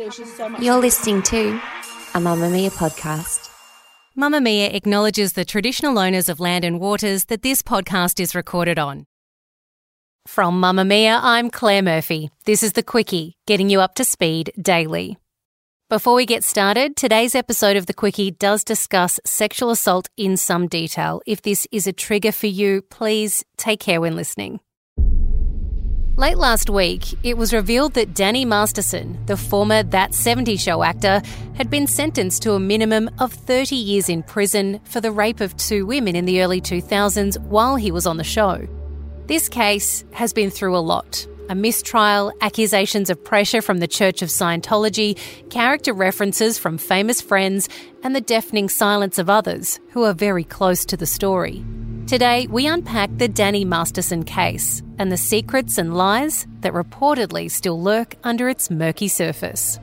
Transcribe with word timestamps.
You're 0.00 0.78
listening 0.78 1.22
to 1.24 1.50
a 2.14 2.20
Mamamia 2.20 2.70
podcast. 2.70 3.50
Mamamia 4.16 4.72
acknowledges 4.72 5.34
the 5.34 5.44
traditional 5.44 5.98
owners 5.98 6.30
of 6.30 6.40
land 6.40 6.64
and 6.64 6.80
waters 6.80 7.26
that 7.26 7.42
this 7.42 7.60
podcast 7.60 8.18
is 8.18 8.34
recorded 8.34 8.78
on. 8.78 9.04
From 10.26 10.58
Mamamia, 10.58 11.20
I'm 11.22 11.50
Claire 11.50 11.82
Murphy. 11.82 12.30
This 12.46 12.62
is 12.62 12.72
the 12.72 12.82
Quicky, 12.82 13.34
getting 13.46 13.68
you 13.68 13.82
up 13.82 13.94
to 13.96 14.04
speed 14.04 14.50
daily. 14.58 15.18
Before 15.90 16.14
we 16.14 16.24
get 16.24 16.44
started, 16.44 16.96
today's 16.96 17.34
episode 17.34 17.76
of 17.76 17.84
The 17.84 17.92
Quicky 17.92 18.30
does 18.30 18.64
discuss 18.64 19.20
sexual 19.26 19.68
assault 19.68 20.08
in 20.16 20.38
some 20.38 20.66
detail. 20.66 21.20
If 21.26 21.42
this 21.42 21.66
is 21.70 21.86
a 21.86 21.92
trigger 21.92 22.32
for 22.32 22.46
you, 22.46 22.80
please 22.80 23.44
take 23.58 23.80
care 23.80 24.00
when 24.00 24.16
listening. 24.16 24.60
Late 26.20 26.36
last 26.36 26.68
week, 26.68 27.14
it 27.22 27.38
was 27.38 27.54
revealed 27.54 27.94
that 27.94 28.12
Danny 28.12 28.44
Masterson, 28.44 29.18
the 29.24 29.38
former 29.38 29.82
That 29.82 30.10
70s 30.10 30.60
Show 30.60 30.82
actor, 30.82 31.22
had 31.54 31.70
been 31.70 31.86
sentenced 31.86 32.42
to 32.42 32.52
a 32.52 32.60
minimum 32.60 33.08
of 33.18 33.32
30 33.32 33.74
years 33.74 34.10
in 34.10 34.22
prison 34.22 34.80
for 34.84 35.00
the 35.00 35.12
rape 35.12 35.40
of 35.40 35.56
two 35.56 35.86
women 35.86 36.14
in 36.14 36.26
the 36.26 36.42
early 36.42 36.60
2000s 36.60 37.40
while 37.44 37.76
he 37.76 37.90
was 37.90 38.06
on 38.06 38.18
the 38.18 38.22
show. 38.22 38.68
This 39.28 39.48
case 39.48 40.04
has 40.12 40.34
been 40.34 40.50
through 40.50 40.76
a 40.76 40.84
lot 40.84 41.26
a 41.48 41.54
mistrial, 41.54 42.34
accusations 42.42 43.08
of 43.08 43.24
pressure 43.24 43.62
from 43.62 43.78
the 43.78 43.88
Church 43.88 44.20
of 44.20 44.28
Scientology, 44.28 45.18
character 45.48 45.94
references 45.94 46.58
from 46.58 46.76
famous 46.76 47.22
friends, 47.22 47.66
and 48.04 48.14
the 48.14 48.20
deafening 48.20 48.68
silence 48.68 49.18
of 49.18 49.30
others 49.30 49.80
who 49.92 50.04
are 50.04 50.12
very 50.12 50.44
close 50.44 50.84
to 50.84 50.98
the 50.98 51.06
story. 51.06 51.64
Today, 52.10 52.48
we 52.50 52.66
unpack 52.66 53.08
the 53.18 53.28
Danny 53.28 53.64
Masterson 53.64 54.24
case 54.24 54.82
and 54.98 55.12
the 55.12 55.16
secrets 55.16 55.78
and 55.78 55.96
lies 55.96 56.44
that 56.58 56.72
reportedly 56.72 57.48
still 57.48 57.80
lurk 57.80 58.16
under 58.24 58.48
its 58.48 58.68
murky 58.68 59.06
surface. 59.06 59.78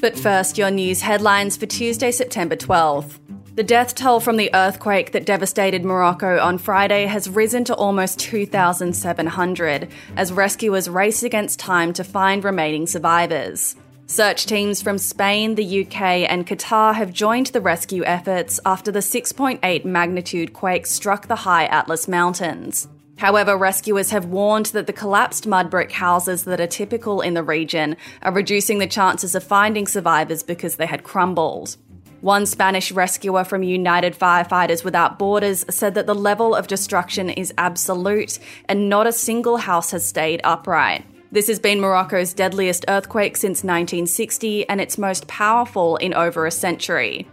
But 0.00 0.18
first, 0.18 0.56
your 0.56 0.70
news 0.70 1.02
headlines 1.02 1.58
for 1.58 1.66
Tuesday, 1.66 2.10
September 2.10 2.56
12th. 2.56 3.18
The 3.54 3.62
death 3.62 3.94
toll 3.94 4.20
from 4.20 4.38
the 4.38 4.48
earthquake 4.54 5.12
that 5.12 5.26
devastated 5.26 5.84
Morocco 5.84 6.38
on 6.38 6.56
Friday 6.56 7.04
has 7.04 7.28
risen 7.28 7.64
to 7.64 7.74
almost 7.74 8.18
2,700 8.18 9.88
as 10.16 10.32
rescuers 10.32 10.88
race 10.88 11.22
against 11.22 11.58
time 11.58 11.92
to 11.92 12.02
find 12.02 12.44
remaining 12.44 12.86
survivors. 12.86 13.76
Search 14.10 14.44
teams 14.46 14.82
from 14.82 14.98
Spain, 14.98 15.54
the 15.54 15.82
UK, 15.82 16.02
and 16.28 16.44
Qatar 16.44 16.96
have 16.96 17.12
joined 17.12 17.46
the 17.46 17.60
rescue 17.60 18.02
efforts 18.02 18.58
after 18.66 18.90
the 18.90 18.98
6.8 18.98 19.84
magnitude 19.84 20.52
quake 20.52 20.86
struck 20.86 21.28
the 21.28 21.36
high 21.36 21.66
Atlas 21.66 22.08
Mountains. 22.08 22.88
However, 23.18 23.56
rescuers 23.56 24.10
have 24.10 24.24
warned 24.24 24.66
that 24.66 24.88
the 24.88 24.92
collapsed 24.92 25.46
mud 25.46 25.70
brick 25.70 25.92
houses 25.92 26.42
that 26.42 26.60
are 26.60 26.66
typical 26.66 27.20
in 27.20 27.34
the 27.34 27.44
region 27.44 27.96
are 28.22 28.32
reducing 28.32 28.80
the 28.80 28.88
chances 28.88 29.36
of 29.36 29.44
finding 29.44 29.86
survivors 29.86 30.42
because 30.42 30.74
they 30.74 30.86
had 30.86 31.04
crumbled. 31.04 31.76
One 32.20 32.46
Spanish 32.46 32.90
rescuer 32.90 33.44
from 33.44 33.62
United 33.62 34.18
Firefighters 34.18 34.82
Without 34.82 35.20
Borders 35.20 35.64
said 35.70 35.94
that 35.94 36.08
the 36.08 36.16
level 36.16 36.56
of 36.56 36.66
destruction 36.66 37.30
is 37.30 37.54
absolute 37.56 38.40
and 38.68 38.88
not 38.88 39.06
a 39.06 39.12
single 39.12 39.58
house 39.58 39.92
has 39.92 40.04
stayed 40.04 40.40
upright. 40.42 41.04
This 41.32 41.46
has 41.46 41.60
been 41.60 41.80
Morocco's 41.80 42.34
deadliest 42.34 42.84
earthquake 42.88 43.36
since 43.36 43.58
1960 43.62 44.68
and 44.68 44.80
its 44.80 44.98
most 44.98 45.28
powerful 45.28 45.96
in 45.96 46.12
over 46.12 46.44
a 46.44 46.50
century. 46.50 47.28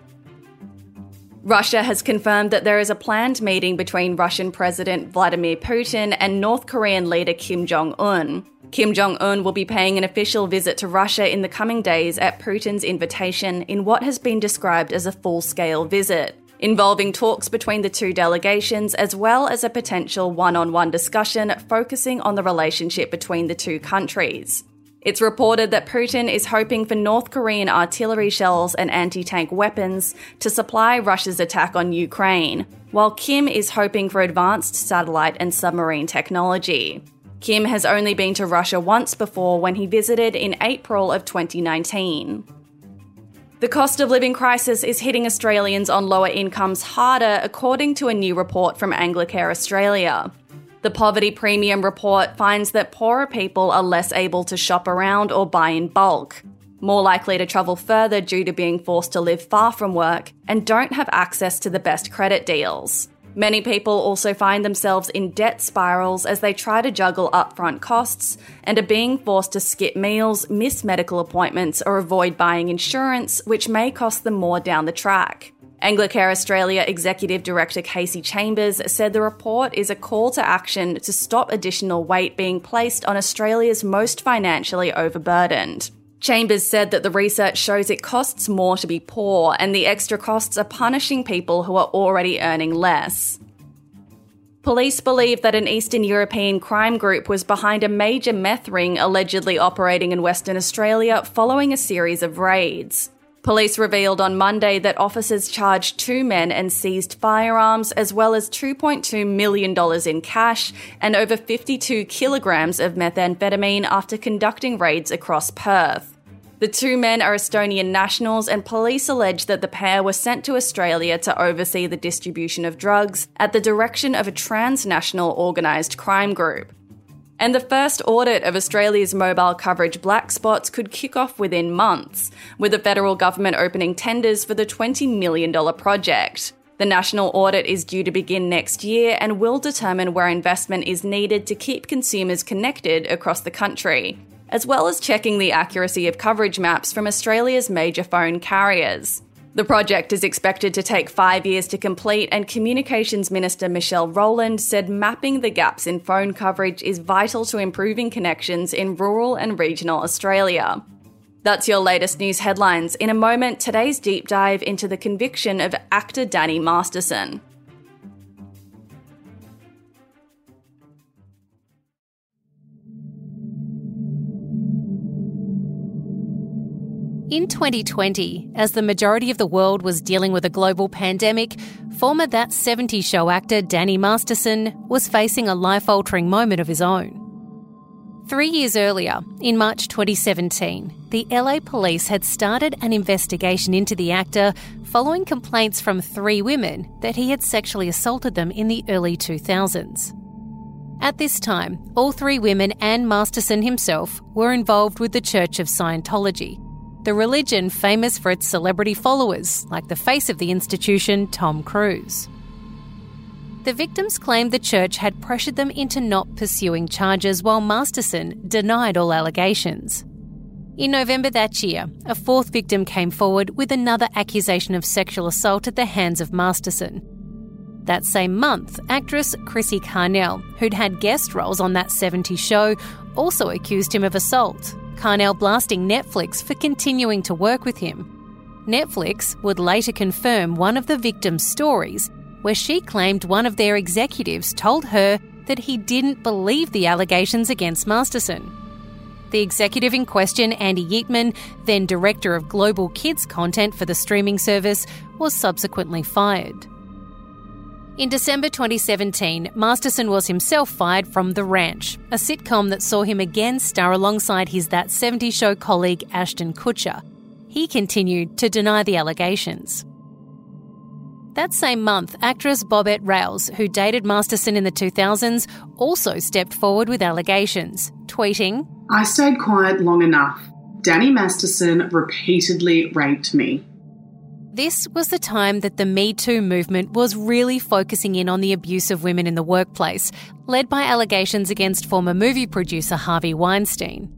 Russia 1.42 1.82
has 1.82 2.04
confirmed 2.04 2.52
that 2.52 2.64
there 2.64 2.80
is 2.80 2.92
a 2.92 2.96
planned 2.96 3.42
meeting 3.42 3.76
between 3.76 4.16
Russian 4.16 4.52
President 4.52 5.12
Vladimir 5.12 5.56
Putin 5.56 6.16
and 6.20 6.40
North 6.40 6.68
Korean 6.68 7.10
leader 7.10 7.34
Kim 7.34 7.66
Jong 7.66 7.96
un. 7.98 8.46
Kim 8.70 8.94
Jong 8.94 9.18
un 9.20 9.44
will 9.44 9.52
be 9.52 9.66
paying 9.66 9.98
an 9.98 10.04
official 10.04 10.46
visit 10.46 10.78
to 10.78 10.88
Russia 10.88 11.32
in 11.32 11.42
the 11.42 11.50
coming 11.50 11.82
days 11.82 12.20
at 12.20 12.40
Putin's 12.40 12.84
invitation 12.84 13.64
in 13.64 13.84
what 13.84 14.04
has 14.04 14.20
been 14.20 14.40
described 14.40 14.94
as 14.94 15.08
a 15.08 15.12
full 15.12 15.42
scale 15.42 15.86
visit, 15.86 16.36
involving 16.60 17.12
talks 17.12 17.50
between 17.50 17.82
the 17.82 17.90
two 17.90 18.14
delegations 18.14 18.94
as 18.96 19.16
well 19.16 19.48
as 19.48 19.64
a 19.64 19.70
potential 19.70 20.32
one 20.32 20.56
on 20.56 20.72
one 20.72 20.92
discussion 20.92 21.54
focusing 21.70 22.22
on 22.22 22.36
the 22.36 22.44
relationship 22.44 23.12
between 23.12 23.48
the 23.48 23.56
two 23.56 23.80
countries. 23.80 24.64
It's 25.02 25.22
reported 25.22 25.72
that 25.72 25.86
Putin 25.86 26.30
is 26.30 26.48
hoping 26.48 26.86
for 26.86 26.96
North 26.96 27.30
Korean 27.30 27.70
artillery 27.70 28.30
shells 28.30 28.76
and 28.76 28.92
anti 28.92 29.24
tank 29.24 29.52
weapons 29.52 30.16
to 30.40 30.50
supply 30.50 31.00
Russia's 31.00 31.40
attack 31.40 31.76
on 31.76 31.94
Ukraine, 31.94 32.66
while 32.92 33.12
Kim 33.12 33.48
is 33.48 33.70
hoping 33.70 34.10
for 34.10 34.22
advanced 34.22 34.76
satellite 34.76 35.38
and 35.40 35.54
submarine 35.54 36.08
technology. 36.08 37.04
Kim 37.40 37.66
has 37.66 37.86
only 37.86 38.16
been 38.16 38.34
to 38.34 38.46
Russia 38.46 38.80
once 38.80 39.14
before 39.14 39.62
when 39.62 39.76
he 39.76 39.86
visited 39.86 40.36
in 40.36 40.58
April 40.62 41.12
of 41.12 41.24
2019. 41.24 42.57
The 43.60 43.68
cost 43.68 44.00
of 44.00 44.12
living 44.12 44.34
crisis 44.34 44.84
is 44.84 45.00
hitting 45.00 45.26
Australians 45.26 45.90
on 45.90 46.06
lower 46.06 46.28
incomes 46.28 46.84
harder, 46.84 47.40
according 47.42 47.96
to 47.96 48.08
a 48.08 48.14
new 48.14 48.36
report 48.36 48.78
from 48.78 48.94
Anglicare 48.94 49.50
Australia. 49.50 50.32
The 50.84 50.92
Poverty 50.92 51.32
Premium 51.32 51.84
report 51.84 52.38
finds 52.38 52.70
that 52.72 52.92
poorer 52.92 53.26
people 53.26 53.72
are 53.72 53.82
less 53.82 54.14
able 54.14 54.44
to 54.44 54.58
shop 54.58 54.88
around 54.88 55.32
or 55.32 55.48
buy 55.48 55.72
in 55.72 55.88
bulk, 55.88 56.44
more 56.82 57.02
likely 57.02 57.40
to 57.40 57.48
travel 57.48 57.76
further 57.76 58.22
due 58.22 58.44
to 58.44 58.54
being 58.54 58.78
forced 58.78 59.14
to 59.14 59.22
live 59.22 59.42
far 59.42 59.72
from 59.72 59.96
work, 59.96 60.34
and 60.48 60.64
don't 60.64 60.94
have 60.94 61.10
access 61.12 61.60
to 61.62 61.72
the 61.72 61.80
best 61.80 62.12
credit 62.12 62.46
deals. 62.46 63.10
Many 63.38 63.62
people 63.62 63.94
also 63.94 64.34
find 64.34 64.66
themselves 64.66 65.10
in 65.10 65.30
debt 65.30 65.62
spirals 65.62 66.26
as 66.26 66.40
they 66.40 66.54
try 66.54 66.82
to 66.82 66.90
juggle 66.90 67.30
upfront 67.30 67.82
costs 67.82 68.36
and 68.64 68.80
are 68.80 68.82
being 68.82 69.20
forced 69.20 69.52
to 69.52 69.60
skip 69.60 69.96
meals, 69.96 70.50
miss 70.50 70.84
medical 70.84 71.20
appointments, 71.20 71.84
or 71.86 72.00
avoid 72.00 72.36
buying 72.36 72.70
insurance, 72.70 73.40
which 73.46 73.70
may 73.70 73.92
cost 73.92 74.24
them 74.24 74.34
more 74.34 74.60
down 74.60 74.86
the 74.86 74.92
track. 74.92 75.54
Anglicare 75.84 76.32
Australia 76.32 76.84
Executive 76.88 77.44
Director 77.44 77.84
Kasy 77.84 78.24
Chambers 78.24 78.82
said 78.92 79.14
the 79.14 79.22
report 79.22 79.76
is 79.76 79.92
a 79.92 79.96
call 79.96 80.32
to 80.32 80.44
action 80.44 81.00
to 81.02 81.14
stop 81.14 81.52
additional 81.52 82.04
weight 82.04 82.38
being 82.38 82.60
placed 82.60 83.06
on 83.06 83.16
Australia's 83.16 83.84
most 83.84 84.22
financially 84.22 84.92
overburdened. 84.92 85.92
Chambers 86.20 86.66
said 86.66 86.92
that 86.92 87.04
the 87.04 87.12
research 87.12 87.58
shows 87.58 87.90
it 87.90 88.02
costs 88.02 88.50
more 88.50 88.76
to 88.78 88.88
be 88.88 89.00
poor, 89.00 89.56
and 89.60 89.74
the 89.74 89.86
extra 89.86 90.18
costs 90.18 90.58
are 90.58 90.64
punishing 90.64 91.24
people 91.24 91.64
who 91.64 91.76
are 91.76 91.88
already 91.88 92.40
earning 92.40 92.74
less. 92.74 93.40
Police 94.64 95.00
believe 95.00 95.44
that 95.44 95.56
an 95.56 95.68
Eastern 95.68 96.04
European 96.04 96.60
crime 96.60 96.98
group 96.98 97.30
was 97.30 97.44
behind 97.46 97.84
a 97.84 97.88
major 97.88 98.34
meth 98.34 98.68
ring 98.68 98.98
allegedly 98.98 99.58
operating 99.58 100.12
in 100.12 100.22
Western 100.22 100.58
Australia 100.58 101.24
following 101.24 101.72
a 101.72 101.78
series 101.78 102.22
of 102.22 102.38
raids. 102.38 103.10
Police 103.48 103.80
revealed 103.80 104.20
on 104.20 104.38
Monday 104.38 104.78
that 104.80 105.00
officers 105.00 105.48
charged 105.48 105.98
two 105.98 106.26
men 106.26 106.52
and 106.52 106.70
seized 106.70 107.14
firearms, 107.14 107.94
as 107.94 108.14
well 108.14 108.36
as 108.36 108.50
$2.2 108.50 109.26
million 109.26 109.74
in 110.06 110.20
cash 110.20 110.74
and 111.00 111.16
over 111.16 111.38
52 111.38 112.04
kilograms 112.04 112.82
of 112.82 112.96
methamphetamine 112.96 113.86
after 113.86 114.18
conducting 114.18 114.78
raids 114.78 115.12
across 115.12 115.50
Perth. 115.52 116.18
The 116.60 116.68
two 116.68 116.98
men 116.98 117.22
are 117.22 117.36
Estonian 117.36 117.86
nationals, 117.86 118.50
and 118.50 118.66
police 118.66 119.08
allege 119.08 119.46
that 119.46 119.62
the 119.62 119.70
pair 119.70 120.04
were 120.04 120.12
sent 120.12 120.44
to 120.44 120.58
Australia 120.58 121.18
to 121.20 121.42
oversee 121.42 121.88
the 121.88 121.96
distribution 121.96 122.66
of 122.66 122.78
drugs 122.78 123.30
at 123.38 123.54
the 123.54 123.62
direction 123.62 124.14
of 124.14 124.28
a 124.28 124.34
transnational 124.34 125.32
organised 125.38 125.96
crime 125.96 126.34
group. 126.34 126.74
And 127.40 127.54
the 127.54 127.60
first 127.60 128.02
audit 128.06 128.44
of 128.44 128.56
Australia's 128.56 129.14
mobile 129.14 129.54
coverage 129.54 130.02
black 130.02 130.32
spots 130.32 130.70
could 130.70 130.92
kick 130.92 131.16
off 131.16 131.40
within 131.40 131.72
months, 131.72 132.32
with 132.58 132.72
the 132.72 132.80
federal 132.80 133.16
government 133.16 133.58
opening 133.58 133.94
tenders 133.94 134.44
for 134.44 134.54
the 134.54 134.66
$20 134.66 135.18
million 135.18 135.54
project. 135.74 136.54
The 136.78 136.86
national 136.86 137.32
audit 137.34 137.66
is 137.66 137.84
due 137.84 138.04
to 138.04 138.12
begin 138.12 138.50
next 138.50 138.84
year 138.84 139.18
and 139.20 139.40
will 139.40 139.60
determine 139.60 140.14
where 140.14 140.28
investment 140.28 140.86
is 140.86 141.04
needed 141.04 141.48
to 141.48 141.56
keep 141.56 141.88
consumers 141.88 142.44
connected 142.44 143.08
across 143.08 143.42
the 143.42 143.52
country 143.52 144.20
as 144.50 144.66
well 144.66 144.88
as 144.88 145.00
checking 145.00 145.38
the 145.38 145.52
accuracy 145.52 146.08
of 146.08 146.18
coverage 146.18 146.60
maps 146.60 146.94
from 146.94 147.08
Australia's 147.08 147.70
major 147.70 148.04
phone 148.04 148.40
carriers. 148.40 149.22
The 149.58 149.66
project 149.66 150.14
is 150.14 150.24
expected 150.24 150.76
to 150.76 150.84
take 150.84 151.10
five 151.10 151.44
years 151.44 151.68
to 151.70 151.80
complete, 151.80 152.30
and 152.32 152.48
Communications 152.48 153.32
Minister 153.32 153.68
Michelle 153.68 154.08
Rowland 154.08 154.62
said 154.62 154.88
mapping 154.88 155.42
the 155.42 155.50
gaps 155.50 155.88
in 155.88 156.00
phone 156.00 156.36
coverage 156.36 156.84
is 156.84 157.00
vital 157.00 157.44
to 157.46 157.58
improving 157.58 158.12
connections 158.12 158.72
in 158.72 158.96
rural 158.98 159.34
and 159.34 159.58
regional 159.58 160.04
Australia. 160.04 160.86
That's 161.42 161.68
your 161.68 161.80
latest 161.80 162.20
news 162.20 162.38
headlines. 162.38 162.94
In 162.98 163.10
a 163.10 163.16
moment, 163.16 163.60
today's 163.60 164.00
deep 164.00 164.28
dive 164.28 164.62
into 164.62 164.88
the 164.88 164.96
conviction 164.96 165.60
of 165.60 165.74
actor 165.92 166.24
Danny 166.24 166.60
Masterson. 166.60 167.42
In 177.30 177.50
2020, 177.50 178.52
as 178.56 178.72
the 178.72 178.82
majority 178.82 179.30
of 179.30 179.38
the 179.38 179.46
world 179.46 179.82
was 179.82 180.02
dealing 180.02 180.32
with 180.32 180.46
a 180.46 180.50
global 180.50 180.88
pandemic, 180.88 181.60
former 181.98 182.26
That 182.26 182.52
70s 182.52 183.04
Show 183.04 183.30
actor 183.30 183.62
Danny 183.62 183.98
Masterson 183.98 184.74
was 184.88 185.10
facing 185.10 185.50
a 185.50 185.56
life 185.56 185.90
altering 185.90 186.30
moment 186.30 186.62
of 186.62 186.68
his 186.68 186.82
own. 186.82 187.26
Three 188.30 188.48
years 188.48 188.78
earlier, 188.78 189.20
in 189.42 189.58
March 189.58 189.90
2017, 189.90 191.08
the 191.10 191.28
LA 191.30 191.60
police 191.60 192.08
had 192.08 192.24
started 192.24 192.76
an 192.82 192.94
investigation 192.94 193.74
into 193.74 193.94
the 193.94 194.14
actor 194.14 194.54
following 194.86 195.26
complaints 195.26 195.82
from 195.82 196.00
three 196.00 196.42
women 196.42 196.90
that 197.02 197.18
he 197.18 197.30
had 197.30 197.44
sexually 197.44 197.90
assaulted 197.90 198.36
them 198.36 198.52
in 198.52 198.70
the 198.70 198.86
early 198.88 199.18
2000s. 199.18 200.14
At 201.02 201.18
this 201.18 201.42
time, 201.42 201.92
all 201.94 202.14
three 202.14 202.40
women 202.40 202.72
and 202.80 203.06
Masterson 203.06 203.64
himself 203.64 204.22
were 204.34 204.54
involved 204.54 205.02
with 205.02 205.12
the 205.12 205.20
Church 205.20 205.60
of 205.60 205.68
Scientology 205.68 206.58
the 207.08 207.14
religion 207.14 207.70
famous 207.70 208.18
for 208.18 208.32
its 208.32 208.46
celebrity 208.46 208.94
followers, 208.94 209.66
like 209.70 209.88
the 209.88 209.96
face 209.96 210.30
of 210.30 210.40
the 210.40 210.52
institution, 210.52 211.26
Tom 211.28 211.64
Cruise. 211.64 212.28
The 213.64 213.72
victims 213.72 214.20
claimed 214.20 214.52
the 214.52 214.60
church 214.60 214.98
had 214.98 215.22
pressured 215.22 215.56
them 215.56 215.72
into 215.72 216.02
not 216.02 216.36
pursuing 216.36 216.86
charges 216.86 217.42
while 217.42 217.62
Masterson 217.62 218.44
denied 218.50 218.98
all 218.98 219.14
allegations. 219.14 220.04
In 220.76 220.92
November 220.92 221.30
that 221.30 221.64
year, 221.64 221.86
a 222.06 222.14
fourth 222.14 222.50
victim 222.50 222.84
came 222.84 223.10
forward 223.10 223.52
with 223.52 223.72
another 223.72 224.10
accusation 224.16 224.76
of 224.76 224.84
sexual 224.84 225.28
assault 225.28 225.66
at 225.66 225.78
the 225.78 225.86
hands 225.86 226.20
of 226.20 226.34
Masterson. 226.34 227.02
That 227.86 228.04
same 228.04 228.36
month, 228.36 228.82
actress 228.90 229.34
Chrissie 229.46 229.80
Carnell, 229.80 230.42
who'd 230.60 230.74
had 230.74 231.00
guest 231.00 231.34
roles 231.34 231.62
on 231.62 231.72
that 231.72 231.88
70s 231.88 232.38
show, 232.38 232.76
also 233.16 233.50
accused 233.50 233.96
him 233.96 234.04
of 234.04 234.14
assault, 234.14 234.76
Carnell 234.98 235.38
blasting 235.38 235.88
Netflix 235.88 236.44
for 236.44 236.56
continuing 236.56 237.22
to 237.24 237.34
work 237.34 237.66
with 237.66 237.78
him. 237.78 238.14
Netflix 238.68 239.42
would 239.44 239.60
later 239.60 239.92
confirm 239.92 240.56
one 240.56 240.76
of 240.76 240.88
the 240.88 240.98
victim's 240.98 241.46
stories, 241.46 242.10
where 242.42 242.56
she 242.56 242.82
claimed 242.82 243.24
one 243.24 243.46
of 243.46 243.56
their 243.56 243.76
executives 243.76 244.54
told 244.54 244.84
her 244.86 245.20
that 245.46 245.60
he 245.60 245.78
didn't 245.78 246.24
believe 246.24 246.72
the 246.72 246.88
allegations 246.88 247.50
against 247.50 247.88
Masterson. 247.88 248.52
The 249.30 249.40
executive 249.42 249.94
in 249.94 250.06
question, 250.06 250.54
Andy 250.54 250.86
Yeatman, 250.86 251.36
then 251.66 251.86
director 251.86 252.36
of 252.36 252.50
global 252.50 252.90
kids 252.90 253.26
content 253.26 253.76
for 253.76 253.86
the 253.86 253.96
streaming 253.96 254.38
service, 254.38 254.86
was 255.20 255.34
subsequently 255.34 256.04
fired. 256.04 256.68
In 257.98 258.10
December 258.10 258.48
2017, 258.48 259.50
Masterson 259.56 260.12
was 260.12 260.28
himself 260.28 260.70
fired 260.70 261.08
from 261.08 261.32
The 261.32 261.44
Ranch, 261.44 261.98
a 262.12 262.16
sitcom 262.16 262.70
that 262.70 262.84
saw 262.84 263.02
him 263.02 263.20
again 263.20 263.60
star 263.60 263.92
alongside 263.92 264.50
his 264.50 264.68
That 264.68 264.90
70s 264.90 265.34
Show 265.34 265.56
colleague 265.56 266.04
Ashton 266.12 266.54
Kutcher. 266.54 267.02
He 267.48 267.68
continued 267.68 268.38
to 268.38 268.50
deny 268.50 268.84
the 268.84 268.98
allegations. 268.98 269.84
That 271.34 271.54
same 271.54 271.82
month, 271.82 272.16
actress 272.22 272.64
Bobette 272.64 273.02
Riales, 273.02 273.52
who 273.56 273.68
dated 273.68 274.06
Masterson 274.06 274.56
in 274.56 274.64
the 274.64 274.72
2000s, 274.72 275.48
also 275.78 276.20
stepped 276.20 276.54
forward 276.54 276.90
with 276.90 277.02
allegations, 277.02 277.92
tweeting 278.06 278.68
I 278.92 279.06
stayed 279.06 279.40
quiet 279.40 279.82
long 279.82 280.04
enough. 280.04 280.40
Danny 280.82 281.10
Masterson 281.10 281.90
repeatedly 281.92 282.92
raped 282.94 283.34
me. 283.34 283.66
This 284.58 284.88
was 284.88 285.10
the 285.10 285.20
time 285.20 285.60
that 285.60 285.78
the 285.78 285.86
Me 285.86 286.14
Too 286.14 286.42
movement 286.42 286.94
was 286.94 287.16
really 287.16 287.60
focusing 287.60 288.16
in 288.16 288.28
on 288.28 288.42
the 288.42 288.54
abuse 288.54 288.90
of 288.90 289.04
women 289.04 289.28
in 289.28 289.36
the 289.36 289.44
workplace, 289.44 290.12
led 290.48 290.68
by 290.68 290.82
allegations 290.82 291.52
against 291.52 291.86
former 291.86 292.16
movie 292.16 292.48
producer 292.48 292.96
Harvey 292.96 293.36
Weinstein. 293.36 294.12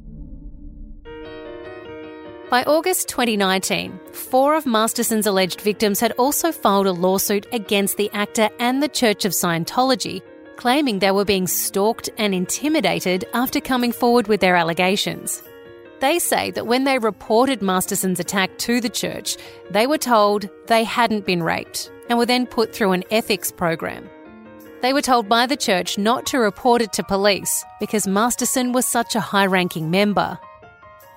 By 2.50 2.64
August 2.64 3.10
2019, 3.10 4.00
four 4.14 4.56
of 4.56 4.66
Masterson's 4.66 5.28
alleged 5.28 5.60
victims 5.60 6.00
had 6.00 6.14
also 6.14 6.54
filed 6.54 6.88
a 6.88 6.94
lawsuit 6.94 7.46
against 7.52 7.98
the 7.98 8.10
actor 8.14 8.48
and 8.62 8.82
the 8.82 8.88
Church 8.88 9.26
of 9.26 9.34
Scientology, 9.34 10.22
claiming 10.56 11.00
they 11.00 11.12
were 11.12 11.26
being 11.26 11.48
stalked 11.48 12.10
and 12.18 12.34
intimidated 12.34 13.26
after 13.34 13.60
coming 13.60 13.92
forward 13.92 14.30
with 14.30 14.40
their 14.40 14.56
allegations. 14.56 15.44
They 16.00 16.18
say 16.20 16.52
that 16.52 16.68
when 16.68 16.86
they 16.86 16.98
reported 16.98 17.62
Masterson's 17.62 18.20
attack 18.20 18.58
to 18.60 18.80
the 18.80 18.90
church, 18.90 19.36
they 19.70 19.86
were 19.86 19.98
told 19.98 20.50
they 20.68 20.84
hadn't 20.84 21.26
been 21.26 21.44
raped 21.44 21.92
and 22.10 22.18
were 22.18 22.26
then 22.26 22.48
put 22.48 22.74
through 22.74 22.94
an 22.94 23.04
ethics 23.12 23.52
program. 23.52 24.10
They 24.82 24.94
were 24.94 25.02
told 25.02 25.28
by 25.28 25.46
the 25.46 25.58
church 25.58 25.98
not 25.98 26.26
to 26.28 26.40
report 26.40 26.82
it 26.82 26.94
to 26.94 27.04
police 27.04 27.66
because 27.82 28.08
Masterson 28.08 28.72
was 28.72 28.86
such 28.86 29.14
a 29.14 29.20
high 29.20 29.46
ranking 29.46 29.92
member. 29.92 30.40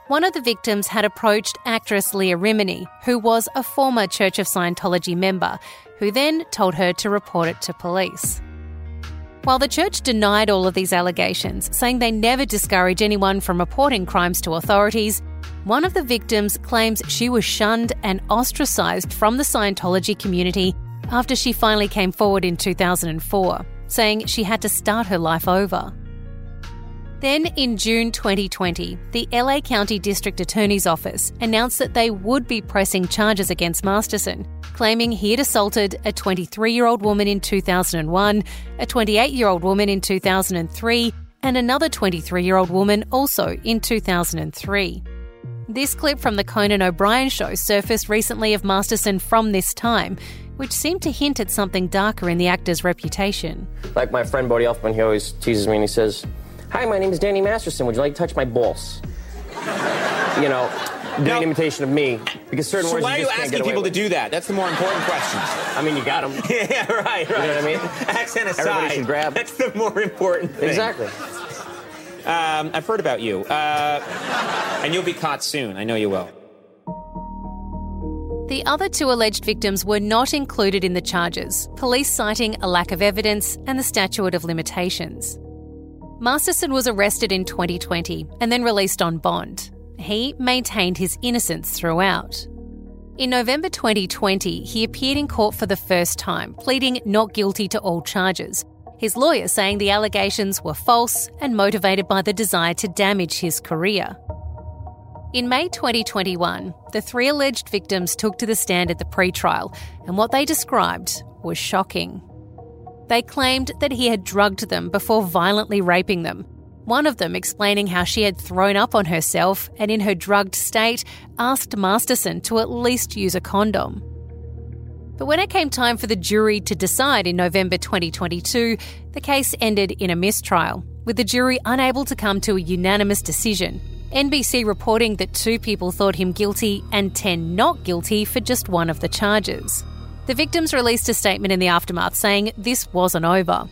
One 0.09 0.25
of 0.25 0.33
the 0.33 0.41
victims 0.41 0.89
had 0.89 1.05
approached 1.05 1.57
actress 1.65 2.13
Leah 2.13 2.37
Remini, 2.37 2.87
who 3.05 3.21
was 3.21 3.49
a 3.55 3.63
former 3.63 4.09
Church 4.09 4.41
of 4.41 4.47
Scientology 4.47 5.17
member, 5.17 5.61
who 5.99 6.11
then 6.11 6.45
told 6.51 6.75
her 6.75 6.93
to 6.95 7.09
report 7.09 7.49
it 7.49 7.63
to 7.63 7.73
police. 7.73 8.43
While 9.45 9.59
the 9.59 9.67
church 9.67 10.03
denied 10.03 10.51
all 10.51 10.69
of 10.69 10.75
these 10.75 10.93
allegations, 10.93 11.77
saying 11.77 11.99
they 11.99 12.13
never 12.13 12.45
discourage 12.45 13.03
anyone 13.03 13.41
from 13.41 13.59
reporting 13.59 14.07
crimes 14.07 14.41
to 14.43 14.55
authorities, 14.55 15.21
one 15.65 15.85
of 15.85 15.95
the 15.95 16.05
victims 16.05 16.59
claims 16.59 17.03
she 17.09 17.29
was 17.29 17.45
shunned 17.45 17.93
and 18.05 18.21
ostracised 18.31 19.13
from 19.13 19.39
the 19.39 19.43
Scientology 19.43 20.17
community 20.17 20.77
after 21.11 21.35
she 21.35 21.53
finally 21.53 21.89
came 21.89 22.13
forward 22.13 22.45
in 22.45 22.57
2004, 22.57 23.67
saying 23.89 24.27
she 24.27 24.45
had 24.45 24.63
to 24.63 24.69
start 24.69 25.09
her 25.09 25.19
life 25.19 25.49
over. 25.49 25.93
Then, 27.23 27.47
in 27.55 27.77
June 27.77 28.11
2020, 28.11 28.99
the 29.13 29.29
LA 29.33 29.61
County 29.61 30.01
District 30.01 30.41
Attorney's 30.41 30.89
Office 30.89 31.33
announced 31.41 31.79
that 31.79 31.95
they 31.95 32.11
would 32.11 32.49
be 32.49 32.61
pressing 32.61 33.07
charges 33.07 33.49
against 33.49 33.85
Masterson, 33.85 34.45
claiming 34.73 35.13
he 35.13 35.31
had 35.31 35.39
assaulted 35.39 36.01
a 36.05 36.11
23 36.11 36.73
year 36.73 36.85
old 36.85 37.01
woman 37.01 37.29
in 37.29 37.39
2001, 37.39 38.43
a 38.81 38.87
28 38.87 39.31
year 39.31 39.47
old 39.47 39.63
woman 39.63 39.89
in 39.89 40.01
2003, 40.01 41.15
and 41.45 41.57
another 41.57 41.89
23 41.89 42.43
year 42.43 42.57
old 42.57 42.71
woman 42.71 43.05
also 43.13 43.57
in 43.63 43.79
2003. 43.79 45.05
This 45.69 45.95
clip 45.95 46.19
from 46.19 46.35
the 46.35 46.43
Conan 46.43 46.83
O'Brien 46.83 47.29
show 47.29 47.55
surfaced 47.55 48.09
recently 48.09 48.53
of 48.53 48.65
Masterson 48.65 49.21
from 49.21 49.53
this 49.53 49.73
time, 49.73 50.19
which 50.57 50.73
seemed 50.73 51.03
to 51.03 51.13
hint 51.13 51.39
at 51.39 51.53
something 51.53 51.87
darker 51.87 52.29
in 52.29 52.39
the 52.39 52.49
actor's 52.49 52.83
reputation. 52.83 53.69
Like 53.95 54.11
my 54.11 54.25
friend 54.25 54.49
Bodhi 54.49 54.65
Elfman, 54.65 54.93
he 54.93 55.01
always 55.01 55.31
teases 55.31 55.69
me 55.69 55.75
and 55.75 55.85
he 55.85 55.87
says, 55.87 56.27
Hi, 56.73 56.87
my 56.87 56.99
name 56.99 57.13
is 57.13 57.19
Danny 57.19 57.43
Masterson. 57.43 57.85
Would 57.85 57.97
you 57.97 58.01
like 58.01 58.15
to 58.15 58.19
touch 58.19 58.35
my 58.35 58.47
balls? 58.47 59.03
you 60.41 60.49
know, 60.49 60.71
doing 61.17 61.29
now, 61.29 61.37
an 61.37 61.43
imitation 61.43 61.85
of 61.85 61.91
me 61.91 62.19
because 62.49 62.67
certain 62.67 62.89
so 62.89 62.95
words. 62.95 63.05
why 63.05 63.19
you 63.19 63.29
are 63.29 63.35
you 63.37 63.43
asking 63.43 63.63
people 63.63 63.83
with. 63.83 63.93
to 63.93 64.01
do 64.03 64.09
that? 64.09 64.31
That's 64.31 64.47
the 64.47 64.55
more 64.55 64.71
important 64.71 65.05
question. 65.05 65.39
I 65.77 65.83
mean, 65.83 65.99
you 65.99 66.03
got 66.05 66.23
them. 66.23 66.33
yeah, 66.51 66.91
right, 66.91 67.05
right. 67.05 67.29
You 67.29 67.29
know 67.29 67.49
what 67.49 67.59
I 67.59 67.67
mean? 67.67 67.79
Accent 68.09 68.49
aside, 68.49 68.69
everybody 68.69 68.95
should 68.95 69.07
grab. 69.07 69.35
That's 69.35 69.55
the 69.59 69.71
more 69.75 70.01
important 70.01 70.53
thing. 70.53 70.71
Exactly. 70.71 71.09
Um, 72.25 72.71
I've 72.73 72.87
heard 72.87 73.01
about 73.01 73.21
you, 73.21 73.41
uh, 73.45 74.01
and 74.83 74.95
you'll 74.95 75.03
be 75.03 75.13
caught 75.13 75.45
soon. 75.45 75.77
I 75.77 75.85
know 75.85 75.97
you 75.97 76.09
will. 76.09 76.31
The 78.49 78.63
other 78.65 78.89
two 78.89 79.11
alleged 79.11 79.45
victims 79.45 79.85
were 79.85 80.01
not 80.01 80.33
included 80.33 80.85
in 80.85 80.95
the 80.95 81.03
charges, 81.03 81.69
police 81.77 82.11
citing 82.11 82.57
a 82.63 82.69
lack 82.69 82.93
of 82.93 83.03
evidence 83.03 83.59
and 83.67 83.79
the 83.79 83.83
statute 83.83 84.35
of 84.35 84.45
limitations. 84.45 85.39
Masterson 86.23 86.73
was 86.73 86.87
arrested 86.87 87.33
in 87.33 87.45
2020 87.45 88.29
and 88.41 88.53
then 88.53 88.63
released 88.63 89.03
on 89.03 89.19
bond. 89.19 89.73
he 89.99 90.37
maintained 90.39 90.97
his 90.97 91.19
innocence 91.21 91.77
throughout. 91.77 92.47
In 93.19 93.29
November 93.29 93.69
2020, 93.69 94.63
he 94.63 94.85
appeared 94.85 95.19
in 95.19 95.27
court 95.27 95.53
for 95.57 95.67
the 95.67 95.75
first 95.75 96.21
time, 96.21 96.55
pleading 96.55 97.01
not 97.05 97.35
guilty 97.35 97.67
to 97.67 97.81
all 97.81 98.03
charges. 98.03 98.65
His 98.99 99.17
lawyer 99.17 99.49
saying 99.49 99.79
the 99.79 99.91
allegations 99.91 100.63
were 100.63 100.75
false 100.75 101.29
and 101.41 101.57
motivated 101.57 102.07
by 102.07 102.23
the 102.23 102.33
desire 102.33 102.75
to 102.75 102.87
damage 102.87 103.41
his 103.41 103.59
career. 103.59 104.17
In 105.35 105.49
May 105.49 105.69
2021, 105.71 106.73
the 106.93 107.01
three 107.01 107.27
alleged 107.27 107.69
victims 107.69 108.15
took 108.15 108.39
to 108.39 108.47
the 108.47 108.55
stand 108.55 108.93
at 108.93 109.01
the 109.01 109.05
pre-trial, 109.05 109.75
and 110.07 110.17
what 110.17 110.31
they 110.31 110.45
described 110.45 111.25
was 111.43 111.59
shocking. 111.59 112.23
They 113.09 113.23
claimed 113.23 113.73
that 113.81 113.93
he 113.93 114.07
had 114.07 114.25
drugged 114.25 114.69
them 114.69 114.91
before 114.91 115.23
violently 115.23 115.81
raping 115.81 116.23
them. 116.23 116.45
One 116.85 117.07
of 117.07 117.19
them 117.19 117.37
explaining 117.37 117.87
how 117.87 118.05
she 118.05 118.23
had 118.23 118.39
thrown 118.39 118.77
up 118.77 118.95
on 118.95 119.05
herself 119.05 119.71
and, 119.77 119.91
in 119.91 120.01
her 120.01 120.15
drugged 120.15 120.55
state, 120.55 121.05
asked 121.39 121.77
Masterson 121.77 122.41
to 122.43 122.59
at 122.59 122.71
least 122.71 123.17
use 123.17 123.35
a 123.35 123.41
condom. 123.41 124.03
But 125.17 125.27
when 125.27 125.39
it 125.39 125.51
came 125.51 125.71
time 125.71 125.97
for 125.97 126.09
the 126.09 126.17
jury 126.17 126.61
to 126.63 126.75
decide 126.75 127.27
in 127.27 127.37
November 127.37 127.77
2022, 127.77 128.77
the 129.13 129.21
case 129.21 129.55
ended 129.61 129.93
in 129.93 130.11
a 130.11 130.17
mistrial, 130.17 130.85
with 131.05 131.17
the 131.17 131.25
jury 131.25 131.59
unable 131.65 132.05
to 132.07 132.17
come 132.17 132.41
to 132.41 132.57
a 132.57 132.61
unanimous 132.61 133.23
decision. 133.23 133.81
NBC 134.13 134.67
reporting 134.67 135.17
that 135.17 135.33
two 135.33 135.59
people 135.59 135.93
thought 135.93 136.17
him 136.17 136.33
guilty 136.33 136.83
and 136.93 137.15
10 137.15 137.55
not 137.55 137.85
guilty 137.85 138.25
for 138.25 138.41
just 138.41 138.69
one 138.69 138.91
of 138.91 139.01
the 139.01 139.09
charges. 139.09 139.85
The 140.33 140.37
victims 140.37 140.73
released 140.73 141.11
a 141.11 141.13
statement 141.13 141.53
in 141.53 141.61
the 141.61 141.67
aftermath 141.67 142.15
saying 142.15 142.53
this 142.57 142.91
wasn't 142.95 143.27
over. 143.27 143.69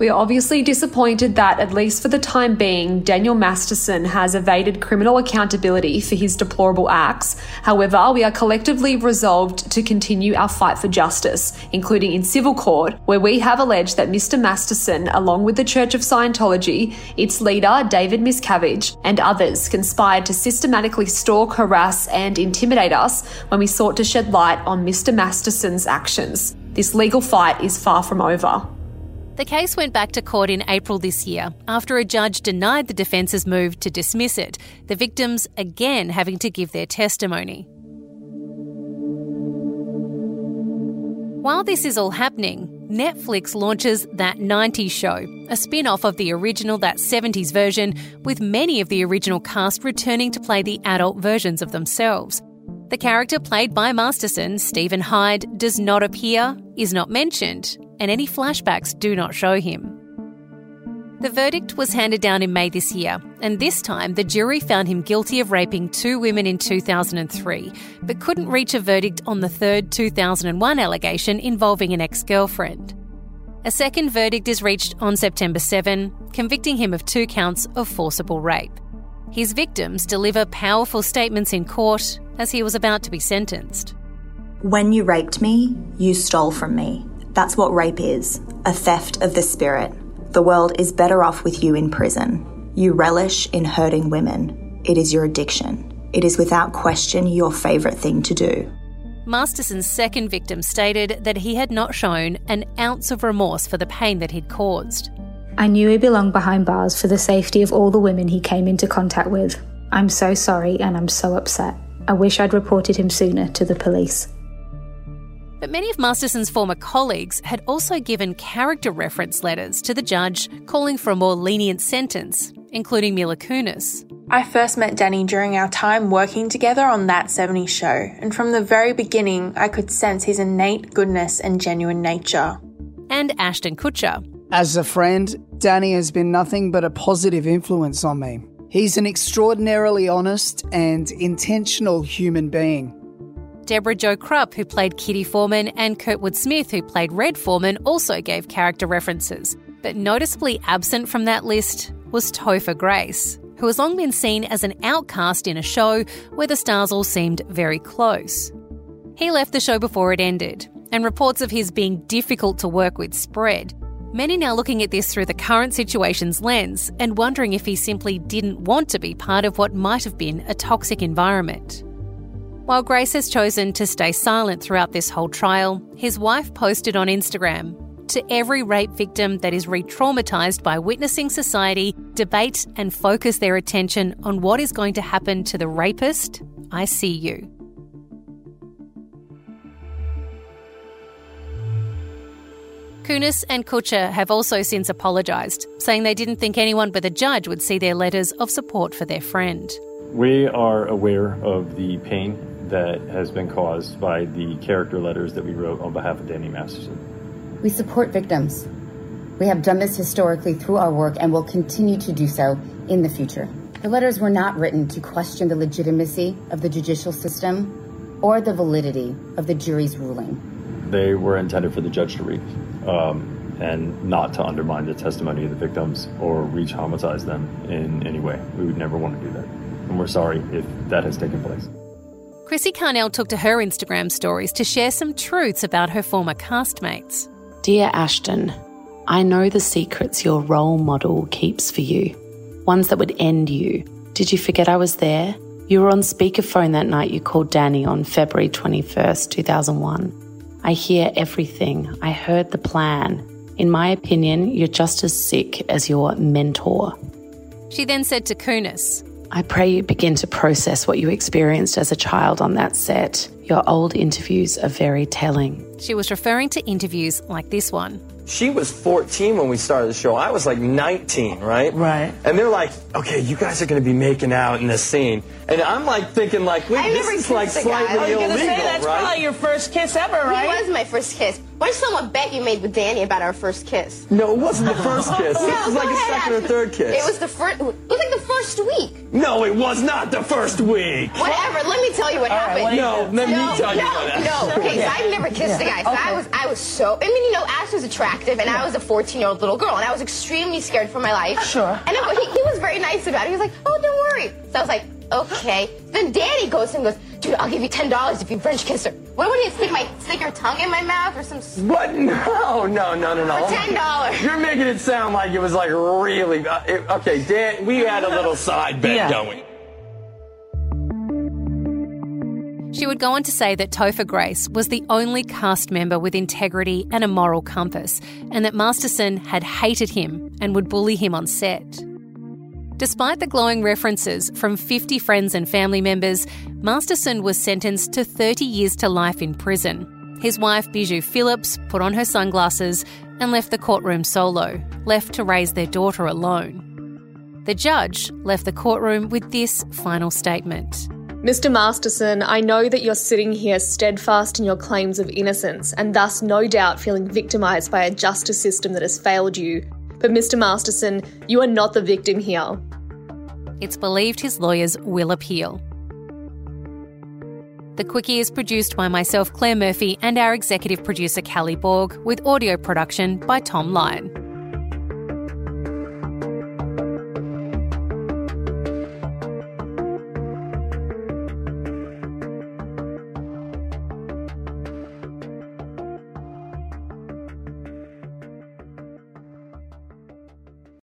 We 0.00 0.08
are 0.08 0.18
obviously 0.18 0.62
disappointed 0.62 1.34
that, 1.34 1.60
at 1.60 1.74
least 1.74 2.00
for 2.00 2.08
the 2.08 2.18
time 2.18 2.56
being, 2.56 3.00
Daniel 3.00 3.34
Masterson 3.34 4.06
has 4.06 4.34
evaded 4.34 4.80
criminal 4.80 5.18
accountability 5.18 6.00
for 6.00 6.14
his 6.14 6.36
deplorable 6.36 6.88
acts. 6.88 7.38
However, 7.64 8.10
we 8.10 8.24
are 8.24 8.30
collectively 8.30 8.96
resolved 8.96 9.70
to 9.70 9.82
continue 9.82 10.34
our 10.34 10.48
fight 10.48 10.78
for 10.78 10.88
justice, 10.88 11.52
including 11.72 12.14
in 12.14 12.22
civil 12.22 12.54
court, 12.54 12.94
where 13.04 13.20
we 13.20 13.40
have 13.40 13.60
alleged 13.60 13.98
that 13.98 14.08
Mr. 14.08 14.40
Masterson, 14.40 15.08
along 15.08 15.44
with 15.44 15.56
the 15.56 15.64
Church 15.64 15.94
of 15.94 16.00
Scientology, 16.00 16.96
its 17.18 17.42
leader, 17.42 17.86
David 17.90 18.22
Miscavige, 18.22 18.96
and 19.04 19.20
others, 19.20 19.68
conspired 19.68 20.24
to 20.24 20.32
systematically 20.32 21.04
stalk, 21.04 21.52
harass, 21.52 22.08
and 22.08 22.38
intimidate 22.38 22.94
us 22.94 23.28
when 23.48 23.60
we 23.60 23.66
sought 23.66 23.98
to 23.98 24.04
shed 24.04 24.32
light 24.32 24.60
on 24.64 24.82
Mr. 24.82 25.12
Masterson's 25.12 25.86
actions. 25.86 26.56
This 26.72 26.94
legal 26.94 27.20
fight 27.20 27.62
is 27.62 27.76
far 27.76 28.02
from 28.02 28.22
over. 28.22 28.66
The 29.40 29.46
case 29.46 29.74
went 29.74 29.94
back 29.94 30.12
to 30.12 30.20
court 30.20 30.50
in 30.50 30.62
April 30.68 30.98
this 30.98 31.26
year 31.26 31.48
after 31.66 31.96
a 31.96 32.04
judge 32.04 32.42
denied 32.42 32.88
the 32.88 32.92
defence's 32.92 33.46
move 33.46 33.80
to 33.80 33.90
dismiss 33.90 34.36
it, 34.36 34.58
the 34.86 34.94
victims 34.94 35.48
again 35.56 36.10
having 36.10 36.38
to 36.40 36.50
give 36.50 36.72
their 36.72 36.84
testimony. 36.84 37.62
While 41.40 41.64
this 41.64 41.86
is 41.86 41.96
all 41.96 42.10
happening, 42.10 42.68
Netflix 42.90 43.54
launches 43.54 44.06
That 44.12 44.36
90s 44.36 44.90
Show, 44.90 45.26
a 45.48 45.56
spin 45.56 45.86
off 45.86 46.04
of 46.04 46.18
the 46.18 46.34
original 46.34 46.76
That 46.76 46.98
70s 46.98 47.50
version, 47.50 47.94
with 48.24 48.42
many 48.42 48.82
of 48.82 48.90
the 48.90 49.02
original 49.02 49.40
cast 49.40 49.84
returning 49.84 50.30
to 50.32 50.40
play 50.40 50.60
the 50.62 50.78
adult 50.84 51.16
versions 51.16 51.62
of 51.62 51.72
themselves. 51.72 52.42
The 52.90 52.98
character 52.98 53.40
played 53.40 53.72
by 53.72 53.94
Masterson, 53.94 54.58
Steven 54.58 55.00
Hyde, 55.00 55.46
does 55.56 55.80
not 55.80 56.02
appear, 56.02 56.58
is 56.76 56.92
not 56.92 57.08
mentioned, 57.08 57.78
and 58.00 58.10
any 58.10 58.26
flashbacks 58.26 58.98
do 58.98 59.14
not 59.14 59.34
show 59.34 59.60
him. 59.60 59.96
The 61.20 61.28
verdict 61.28 61.76
was 61.76 61.92
handed 61.92 62.22
down 62.22 62.42
in 62.42 62.54
May 62.54 62.70
this 62.70 62.92
year, 62.92 63.22
and 63.42 63.60
this 63.60 63.82
time 63.82 64.14
the 64.14 64.24
jury 64.24 64.58
found 64.58 64.88
him 64.88 65.02
guilty 65.02 65.38
of 65.40 65.52
raping 65.52 65.90
two 65.90 66.18
women 66.18 66.46
in 66.46 66.56
2003, 66.56 67.72
but 68.02 68.20
couldn't 68.20 68.48
reach 68.48 68.72
a 68.72 68.80
verdict 68.80 69.20
on 69.26 69.40
the 69.40 69.48
third 69.50 69.92
2001 69.92 70.78
allegation 70.78 71.38
involving 71.38 71.92
an 71.92 72.00
ex 72.00 72.22
girlfriend. 72.22 72.94
A 73.66 73.70
second 73.70 74.08
verdict 74.08 74.48
is 74.48 74.62
reached 74.62 74.94
on 75.00 75.14
September 75.14 75.58
7, 75.58 76.10
convicting 76.32 76.78
him 76.78 76.94
of 76.94 77.04
two 77.04 77.26
counts 77.26 77.68
of 77.76 77.86
forcible 77.86 78.40
rape. 78.40 78.72
His 79.30 79.52
victims 79.52 80.06
deliver 80.06 80.46
powerful 80.46 81.02
statements 81.02 81.52
in 81.52 81.66
court 81.66 82.18
as 82.38 82.50
he 82.50 82.62
was 82.62 82.74
about 82.74 83.02
to 83.02 83.10
be 83.10 83.20
sentenced. 83.20 83.94
When 84.62 84.94
you 84.94 85.04
raped 85.04 85.42
me, 85.42 85.76
you 85.98 86.14
stole 86.14 86.50
from 86.50 86.74
me. 86.74 87.09
That's 87.32 87.56
what 87.56 87.72
rape 87.72 88.00
is 88.00 88.40
a 88.66 88.72
theft 88.72 89.22
of 89.22 89.34
the 89.34 89.42
spirit. 89.42 89.92
The 90.32 90.42
world 90.42 90.72
is 90.78 90.92
better 90.92 91.24
off 91.24 91.44
with 91.44 91.62
you 91.62 91.74
in 91.74 91.90
prison. 91.90 92.72
You 92.74 92.92
relish 92.92 93.48
in 93.50 93.64
hurting 93.64 94.10
women. 94.10 94.80
It 94.84 94.98
is 94.98 95.12
your 95.12 95.24
addiction. 95.24 95.86
It 96.12 96.24
is 96.24 96.38
without 96.38 96.72
question 96.72 97.26
your 97.26 97.52
favourite 97.52 97.96
thing 97.96 98.22
to 98.22 98.34
do. 98.34 98.72
Masterson's 99.26 99.86
second 99.86 100.28
victim 100.28 100.62
stated 100.62 101.20
that 101.22 101.36
he 101.36 101.54
had 101.54 101.70
not 101.70 101.94
shown 101.94 102.38
an 102.48 102.64
ounce 102.78 103.10
of 103.10 103.22
remorse 103.22 103.66
for 103.66 103.76
the 103.76 103.86
pain 103.86 104.18
that 104.18 104.30
he'd 104.30 104.48
caused. 104.48 105.10
I 105.58 105.66
knew 105.66 105.88
he 105.88 105.98
belonged 105.98 106.32
behind 106.32 106.66
bars 106.66 107.00
for 107.00 107.06
the 107.06 107.18
safety 107.18 107.62
of 107.62 107.72
all 107.72 107.90
the 107.90 107.98
women 107.98 108.28
he 108.28 108.40
came 108.40 108.66
into 108.66 108.86
contact 108.86 109.30
with. 109.30 109.60
I'm 109.92 110.08
so 110.08 110.34
sorry 110.34 110.80
and 110.80 110.96
I'm 110.96 111.08
so 111.08 111.36
upset. 111.36 111.76
I 112.08 112.12
wish 112.12 112.40
I'd 112.40 112.54
reported 112.54 112.96
him 112.96 113.10
sooner 113.10 113.48
to 113.48 113.64
the 113.64 113.74
police. 113.74 114.28
But 115.60 115.68
many 115.68 115.90
of 115.90 115.98
Masterson's 115.98 116.48
former 116.48 116.74
colleagues 116.74 117.42
had 117.44 117.62
also 117.68 118.00
given 118.00 118.34
character 118.34 118.90
reference 118.90 119.44
letters 119.44 119.82
to 119.82 119.92
the 119.92 120.00
judge 120.00 120.48
calling 120.64 120.96
for 120.96 121.10
a 121.10 121.16
more 121.16 121.34
lenient 121.34 121.82
sentence, 121.82 122.50
including 122.72 123.14
Mila 123.14 123.36
Kunis. 123.36 124.06
I 124.30 124.42
first 124.42 124.78
met 124.78 124.96
Danny 124.96 125.22
during 125.24 125.58
our 125.58 125.68
time 125.68 126.10
working 126.10 126.48
together 126.48 126.86
on 126.86 127.08
That 127.08 127.26
70s 127.26 127.68
Show, 127.68 128.08
and 128.20 128.34
from 128.34 128.52
the 128.52 128.62
very 128.62 128.94
beginning, 128.94 129.52
I 129.54 129.68
could 129.68 129.90
sense 129.90 130.24
his 130.24 130.38
innate 130.38 130.94
goodness 130.94 131.40
and 131.40 131.60
genuine 131.60 132.00
nature. 132.00 132.58
And 133.10 133.38
Ashton 133.38 133.76
Kutcher. 133.76 134.24
As 134.52 134.78
a 134.78 134.84
friend, 134.84 135.36
Danny 135.58 135.92
has 135.92 136.10
been 136.10 136.32
nothing 136.32 136.70
but 136.70 136.84
a 136.84 136.90
positive 136.90 137.46
influence 137.46 138.02
on 138.02 138.18
me. 138.18 138.40
He's 138.70 138.96
an 138.96 139.06
extraordinarily 139.06 140.08
honest 140.08 140.64
and 140.72 141.10
intentional 141.10 142.00
human 142.02 142.48
being. 142.48 142.99
Debra 143.70 143.94
Jo 143.94 144.16
Rupp, 144.16 144.52
who 144.54 144.64
played 144.64 144.96
Kitty 144.96 145.22
Forman, 145.22 145.68
and 145.68 145.96
Kurtwood 145.96 146.34
Smith, 146.34 146.72
who 146.72 146.82
played 146.82 147.12
Red 147.12 147.38
Forman, 147.38 147.76
also 147.84 148.20
gave 148.20 148.48
character 148.48 148.84
references. 148.84 149.56
But 149.80 149.94
noticeably 149.94 150.60
absent 150.66 151.08
from 151.08 151.26
that 151.26 151.44
list 151.44 151.92
was 152.10 152.32
Topher 152.32 152.76
Grace, 152.76 153.38
who 153.58 153.68
has 153.68 153.78
long 153.78 153.96
been 153.96 154.10
seen 154.10 154.42
as 154.42 154.64
an 154.64 154.74
outcast 154.82 155.46
in 155.46 155.56
a 155.56 155.62
show 155.62 156.02
where 156.34 156.48
the 156.48 156.56
stars 156.56 156.90
all 156.90 157.04
seemed 157.04 157.42
very 157.48 157.78
close. 157.78 158.50
He 159.14 159.30
left 159.30 159.52
the 159.52 159.60
show 159.60 159.78
before 159.78 160.12
it 160.12 160.20
ended, 160.20 160.68
and 160.90 161.04
reports 161.04 161.40
of 161.40 161.52
his 161.52 161.70
being 161.70 162.04
difficult 162.06 162.58
to 162.58 162.66
work 162.66 162.98
with 162.98 163.14
spread. 163.14 163.72
Many 164.12 164.36
now 164.36 164.52
looking 164.52 164.82
at 164.82 164.90
this 164.90 165.14
through 165.14 165.26
the 165.26 165.32
current 165.34 165.74
situation's 165.74 166.40
lens 166.42 166.90
and 166.98 167.16
wondering 167.16 167.52
if 167.52 167.66
he 167.66 167.76
simply 167.76 168.18
didn't 168.18 168.62
want 168.62 168.88
to 168.88 168.98
be 168.98 169.14
part 169.14 169.44
of 169.44 169.58
what 169.58 169.76
might 169.76 170.02
have 170.02 170.18
been 170.18 170.40
a 170.48 170.54
toxic 170.54 171.02
environment. 171.02 171.84
While 172.70 172.84
Grace 172.84 173.14
has 173.14 173.28
chosen 173.28 173.72
to 173.72 173.84
stay 173.84 174.12
silent 174.12 174.62
throughout 174.62 174.92
this 174.92 175.10
whole 175.10 175.28
trial, 175.28 175.82
his 175.96 176.20
wife 176.20 176.54
posted 176.54 176.94
on 176.94 177.08
Instagram 177.08 177.74
To 178.10 178.22
every 178.32 178.62
rape 178.62 178.92
victim 178.92 179.38
that 179.38 179.52
is 179.52 179.66
re 179.66 179.82
traumatised 179.82 180.62
by 180.62 180.78
witnessing 180.78 181.30
society 181.30 181.96
debate 182.14 182.68
and 182.76 182.94
focus 182.94 183.38
their 183.38 183.56
attention 183.56 184.14
on 184.22 184.40
what 184.40 184.60
is 184.60 184.70
going 184.70 184.94
to 184.94 185.02
happen 185.02 185.42
to 185.50 185.58
the 185.58 185.66
rapist, 185.66 186.42
I 186.70 186.84
see 186.84 187.10
you. 187.10 187.50
Kunis 193.02 193.42
and 193.48 193.66
Kutcher 193.66 194.12
have 194.12 194.30
also 194.30 194.62
since 194.62 194.88
apologised, 194.88 195.66
saying 195.78 196.04
they 196.04 196.14
didn't 196.14 196.36
think 196.36 196.56
anyone 196.56 196.92
but 196.92 197.02
the 197.02 197.10
judge 197.10 197.48
would 197.48 197.62
see 197.62 197.80
their 197.80 197.96
letters 197.96 198.30
of 198.38 198.48
support 198.48 198.94
for 198.94 199.06
their 199.06 199.20
friend. 199.20 199.72
We 200.12 200.46
are 200.46 200.86
aware 200.86 201.34
of 201.42 201.74
the 201.74 201.98
pain 201.98 202.36
that 202.70 203.00
has 203.02 203.30
been 203.30 203.48
caused 203.48 204.00
by 204.00 204.24
the 204.24 204.56
character 204.56 204.98
letters 204.98 205.34
that 205.34 205.44
we 205.44 205.52
wrote 205.52 205.80
on 205.80 205.92
behalf 205.92 206.18
of 206.18 206.28
Danny 206.28 206.48
Masterson. 206.48 206.96
We 207.62 207.68
support 207.68 208.10
victims. 208.10 208.66
We 209.38 209.46
have 209.46 209.62
done 209.62 209.78
this 209.78 209.96
historically 209.96 210.54
through 210.54 210.76
our 210.76 210.92
work 210.92 211.16
and 211.20 211.32
will 211.32 211.44
continue 211.44 211.98
to 211.98 212.12
do 212.12 212.26
so 212.26 212.58
in 212.88 213.02
the 213.02 213.08
future. 213.08 213.48
The 213.82 213.88
letters 213.88 214.20
were 214.20 214.30
not 214.30 214.56
written 214.58 214.88
to 214.88 215.00
question 215.00 215.48
the 215.48 215.56
legitimacy 215.56 216.36
of 216.50 216.60
the 216.60 216.68
judicial 216.68 217.12
system 217.12 218.18
or 218.22 218.40
the 218.40 218.52
validity 218.52 219.16
of 219.36 219.46
the 219.46 219.54
jury's 219.54 219.96
ruling. 219.96 220.40
They 220.90 221.14
were 221.14 221.38
intended 221.38 221.72
for 221.72 221.80
the 221.80 221.88
judge 221.88 222.16
to 222.16 222.22
read 222.22 222.40
um, 222.86 223.56
and 223.60 224.04
not 224.04 224.34
to 224.34 224.44
undermine 224.44 224.86
the 224.86 224.94
testimony 224.94 225.44
of 225.44 225.50
the 225.50 225.56
victims 225.56 226.08
or 226.20 226.42
re 226.42 226.66
traumatize 226.66 227.24
them 227.24 227.48
in 227.68 228.06
any 228.06 228.20
way. 228.20 228.40
We 228.58 228.66
would 228.66 228.76
never 228.76 228.98
want 228.98 229.18
to 229.20 229.26
do 229.26 229.32
that. 229.32 229.44
And 229.44 229.98
we're 229.98 230.06
sorry 230.06 230.40
if 230.52 230.64
that 230.88 231.04
has 231.04 231.16
taken 231.16 231.42
place. 231.42 231.68
Chrissie 232.50 232.72
Carnell 232.72 233.12
took 233.12 233.28
to 233.28 233.36
her 233.36 233.58
Instagram 233.58 234.10
stories 234.10 234.50
to 234.54 234.64
share 234.64 234.90
some 234.90 235.14
truths 235.14 235.62
about 235.62 235.88
her 235.88 236.02
former 236.02 236.34
castmates. 236.34 237.28
Dear 237.62 237.90
Ashton, 237.92 238.52
I 239.06 239.22
know 239.22 239.48
the 239.48 239.60
secrets 239.60 240.24
your 240.24 240.40
role 240.40 240.76
model 240.76 241.28
keeps 241.30 241.70
for 241.70 241.82
you, 241.82 242.12
ones 242.66 242.88
that 242.88 242.98
would 242.98 243.14
end 243.20 243.50
you. 243.50 243.84
Did 244.14 244.32
you 244.32 244.36
forget 244.36 244.68
I 244.68 244.78
was 244.78 244.96
there? 244.96 245.32
You 245.68 245.80
were 245.80 245.90
on 245.90 246.00
speakerphone 246.00 246.72
that 246.72 246.88
night 246.88 247.12
you 247.12 247.20
called 247.20 247.52
Danny 247.52 247.84
on 247.84 248.02
February 248.02 248.48
21st, 248.48 249.30
2001. 249.30 250.60
I 250.64 250.72
hear 250.72 251.12
everything. 251.14 251.96
I 252.02 252.10
heard 252.10 252.50
the 252.50 252.58
plan. 252.58 253.24
In 253.58 253.70
my 253.70 253.86
opinion, 253.86 254.50
you're 254.50 254.66
just 254.66 255.04
as 255.04 255.16
sick 255.16 255.60
as 255.70 255.88
your 255.88 256.16
mentor. 256.16 256.98
She 257.68 257.84
then 257.84 258.02
said 258.02 258.26
to 258.26 258.34
Kunis, 258.34 259.06
I 259.32 259.42
pray 259.42 259.68
you 259.68 259.84
begin 259.84 260.16
to 260.16 260.26
process 260.26 260.88
what 260.88 260.98
you 260.98 261.08
experienced 261.08 261.78
as 261.78 261.92
a 261.92 261.96
child 261.96 262.40
on 262.40 262.54
that 262.54 262.74
set. 262.74 263.28
Your 263.44 263.62
old 263.68 263.94
interviews 263.94 264.58
are 264.58 264.68
very 264.68 265.06
telling. 265.06 265.64
She 265.78 265.94
was 265.94 266.10
referring 266.10 266.48
to 266.50 266.60
interviews 266.66 267.22
like 267.28 267.48
this 267.48 267.70
one. 267.70 268.00
She 268.26 268.50
was 268.50 268.70
14 268.72 269.36
when 269.36 269.48
we 269.48 269.56
started 269.56 269.88
the 269.88 269.94
show. 269.94 270.14
I 270.16 270.30
was 270.30 270.46
like 270.46 270.58
19, 270.58 271.40
right? 271.40 271.72
Right. 271.72 272.12
And 272.24 272.38
they're 272.38 272.48
like, 272.48 272.70
okay, 272.94 273.20
you 273.20 273.36
guys 273.36 273.62
are 273.62 273.66
going 273.66 273.82
to 273.82 273.84
be 273.84 273.96
making 273.96 274.32
out 274.32 274.60
in 274.60 274.66
this 274.66 274.82
scene. 274.82 275.22
And 275.48 275.60
I'm 275.62 275.84
like 275.84 276.10
thinking 276.10 276.44
like, 276.44 276.68
wait, 276.68 276.78
I 276.78 276.90
this 276.90 277.06
never 277.06 277.12
is 277.12 277.30
like 277.30 277.48
kissed 277.48 277.66
a 277.66 277.68
guy. 277.68 277.86
slightly 277.86 277.98
I 277.98 278.16
was 278.16 278.30
illegal, 278.30 278.36
say 278.36 278.46
that's 278.46 278.84
right? 278.84 279.00
probably 279.00 279.22
your 279.22 279.32
first 279.32 279.72
kiss 279.72 279.96
ever, 279.96 280.28
right? 280.28 280.56
He 280.56 280.62
was 280.62 280.72
my 280.72 280.84
first 280.84 281.16
kiss. 281.16 281.40
Where's 281.60 281.76
someone 281.76 282.08
bet 282.08 282.32
you 282.32 282.42
made 282.42 282.62
with 282.62 282.72
Danny 282.74 283.02
about 283.02 283.20
our 283.20 283.34
first 283.34 283.66
kiss? 283.66 284.10
No, 284.10 284.32
it 284.32 284.38
wasn't 284.38 284.74
the 284.74 284.82
first 284.82 285.14
kiss. 285.18 285.38
No, 285.38 285.46
This 285.46 285.66
was 285.66 285.74
like 285.74 285.84
go 285.84 285.90
a 285.90 285.92
ahead, 285.92 286.22
second 286.22 286.32
or 286.32 286.40
third 286.48 286.72
kiss. 286.72 286.96
It 287.04 287.06
was 287.06 287.18
the 287.18 287.28
first. 287.28 287.60
It 287.60 287.64
was 287.64 287.74
like 287.90 288.10
the 288.18 288.24
first 288.26 288.58
week. 288.64 289.12
No, 289.12 289.44
it 289.44 289.54
was 289.54 289.82
not 289.82 290.10
the 290.10 290.22
first 290.22 290.62
week. 290.62 291.12
Whatever. 291.18 291.68
Let 291.68 291.82
me 291.82 291.92
tell 291.92 292.10
you 292.10 292.20
what 292.20 292.30
All 292.30 292.38
right, 292.38 292.48
happened. 292.62 292.64
what 292.64 292.74
No, 292.76 293.04
did 293.04 293.12
you 293.12 293.18
let 293.18 293.28
me 293.28 293.34
no, 293.34 293.56
tell 293.58 293.74
you 293.76 293.82
no, 293.82 293.88
what 293.88 294.10
happened. 294.10 294.24
No, 294.24 294.54
okay. 294.64 294.78
Yeah. 294.78 294.94
So 294.96 295.04
I've 295.04 295.10
never 295.10 295.28
kissed 295.28 295.60
Yeah. 295.60 295.80
a 295.80 295.82
guy. 295.82 295.82
So 295.82 295.90
I 296.02 296.12
was, 296.16 296.28
I 296.32 296.46
was 296.46 296.58
so. 296.58 296.96
I 297.02 297.04
mean, 297.06 297.24
you 297.24 297.32
know, 297.32 297.44
Ash 297.46 297.72
was 297.74 297.84
attractive, 297.84 298.38
and 298.38 298.48
I 298.48 298.64
was 298.64 298.74
a 298.74 298.80
14-year-old 298.80 299.40
little 299.42 299.58
girl, 299.58 299.76
and 299.76 299.84
I 299.84 299.92
was 299.92 300.00
extremely 300.00 300.62
scared 300.62 300.88
for 300.88 300.98
my 300.98 301.12
life. 301.12 301.42
Sure. 301.44 301.78
And 301.86 301.90
it, 301.94 302.18
he, 302.18 302.24
he 302.24 302.42
was 302.46 302.58
very 302.58 302.78
nice 302.78 303.06
about 303.06 303.24
it. 303.26 303.32
He 303.32 303.36
was 303.36 303.40
like, 303.40 303.52
"Oh, 303.66 303.78
don't 303.82 303.98
worry." 304.16 304.32
So 304.50 304.60
I 304.60 304.62
was 304.62 304.68
like, 304.68 304.84
"Okay." 305.12 305.68
Then 305.88 306.10
Danny 306.10 306.48
goes 306.48 306.74
and 306.74 306.84
goes, 306.84 306.96
"Dude, 307.20 307.34
I'll 307.34 307.50
give 307.50 307.60
you 307.60 307.68
ten 307.68 307.90
dollars 307.90 308.22
if 308.22 308.30
you 308.30 308.38
French 308.40 308.64
kiss 308.64 308.86
her." 308.86 308.94
What 309.20 309.28
would 309.28 309.40
he 309.40 309.50
stick 309.50 309.70
my 309.70 309.86
stick 309.98 310.20
your 310.22 310.30
tongue 310.30 310.58
in 310.60 310.70
my 310.70 310.80
mouth 310.80 311.14
or 311.14 311.22
some? 311.22 311.68
What? 311.68 311.92
No, 311.92 312.64
no, 312.66 312.94
no, 312.94 313.12
no, 313.12 313.26
no. 313.26 313.46
For 313.46 313.54
$10. 313.54 314.22
You're 314.22 314.38
making 314.38 314.62
it 314.66 314.78
sound 314.78 315.12
like 315.12 315.32
it 315.32 315.38
was 315.40 315.52
like 315.52 315.68
really. 315.68 316.48
Uh, 316.48 316.62
it- 316.66 316.88
okay, 316.88 317.22
Dan, 317.24 317.66
we 317.66 317.80
had 317.80 318.02
a 318.04 318.08
little 318.08 318.34
side 318.34 318.80
bet 318.80 318.96
Yeah. 318.96 319.10
going. 319.10 319.42
She 322.72 322.86
would 322.86 322.98
go 322.98 323.12
on 323.12 323.22
to 323.24 323.30
say 323.30 323.54
that 323.56 323.70
Topher 323.70 324.06
Grace 324.06 324.48
was 324.48 324.68
the 324.68 324.82
only 324.88 325.22
cast 325.22 325.70
member 325.70 325.98
with 325.98 326.14
integrity 326.14 326.86
and 326.90 327.04
a 327.04 327.08
moral 327.08 327.42
compass, 327.42 328.00
and 328.32 328.42
that 328.46 328.54
Masterson 328.54 329.18
had 329.18 329.42
hated 329.44 329.90
him 329.90 330.34
and 330.40 330.54
would 330.54 330.70
bully 330.70 330.96
him 330.96 331.14
on 331.14 331.26
set. 331.26 331.62
Despite 332.80 333.20
the 333.20 333.26
glowing 333.26 333.62
references 333.62 334.30
from 334.36 334.56
50 334.56 334.98
friends 334.98 335.34
and 335.34 335.46
family 335.46 335.82
members, 335.82 336.26
Masterson 336.62 337.22
was 337.22 337.36
sentenced 337.36 337.92
to 337.92 338.04
30 338.04 338.46
years 338.46 338.74
to 338.76 338.88
life 338.88 339.20
in 339.20 339.34
prison. 339.34 340.18
His 340.22 340.38
wife, 340.38 340.72
Bijou 340.72 341.02
Phillips, 341.02 341.58
put 341.68 341.82
on 341.82 341.92
her 341.92 342.06
sunglasses 342.06 342.86
and 343.20 343.32
left 343.32 343.50
the 343.50 343.58
courtroom 343.58 344.02
solo, 344.02 344.58
left 344.86 345.12
to 345.12 345.24
raise 345.24 345.52
their 345.52 345.66
daughter 345.66 346.06
alone. 346.06 347.42
The 347.44 347.54
judge 347.54 348.10
left 348.24 348.46
the 348.46 348.52
courtroom 348.52 349.10
with 349.10 349.30
this 349.30 349.62
final 349.72 350.10
statement. 350.10 350.88
Mr. 351.22 351.52
Masterson, 351.52 352.22
I 352.22 352.40
know 352.40 352.70
that 352.70 352.80
you're 352.80 352.94
sitting 352.94 353.30
here 353.30 353.58
steadfast 353.58 354.38
in 354.38 354.46
your 354.46 354.56
claims 354.56 354.98
of 354.98 355.10
innocence 355.10 355.74
and 355.74 355.94
thus 355.94 356.22
no 356.22 356.48
doubt 356.48 356.80
feeling 356.80 357.06
victimised 357.06 357.70
by 357.70 357.84
a 357.84 357.94
justice 357.94 358.40
system 358.40 358.72
that 358.72 358.80
has 358.80 358.98
failed 358.98 359.36
you. 359.36 359.68
But 359.98 360.12
Mr. 360.12 360.38
Masterson, 360.38 361.02
you 361.28 361.42
are 361.42 361.46
not 361.46 361.74
the 361.74 361.82
victim 361.82 362.18
here. 362.18 362.58
It's 363.60 363.76
believed 363.76 364.20
his 364.20 364.40
lawyers 364.40 364.76
will 364.80 365.10
appeal. 365.12 365.60
The 367.76 367.84
Quicky 367.84 368.18
is 368.18 368.30
produced 368.30 368.76
by 368.76 368.88
myself, 368.88 369.32
Claire 369.32 369.56
Murphy, 369.56 369.98
and 370.02 370.18
our 370.18 370.34
executive 370.34 370.84
producer, 370.84 371.22
Kally 371.22 371.56
Borg, 371.56 371.96
with 372.04 372.24
audio 372.26 372.56
production 372.56 373.16
by 373.16 373.40
Thom 373.40 373.72
Lion. 373.72 374.19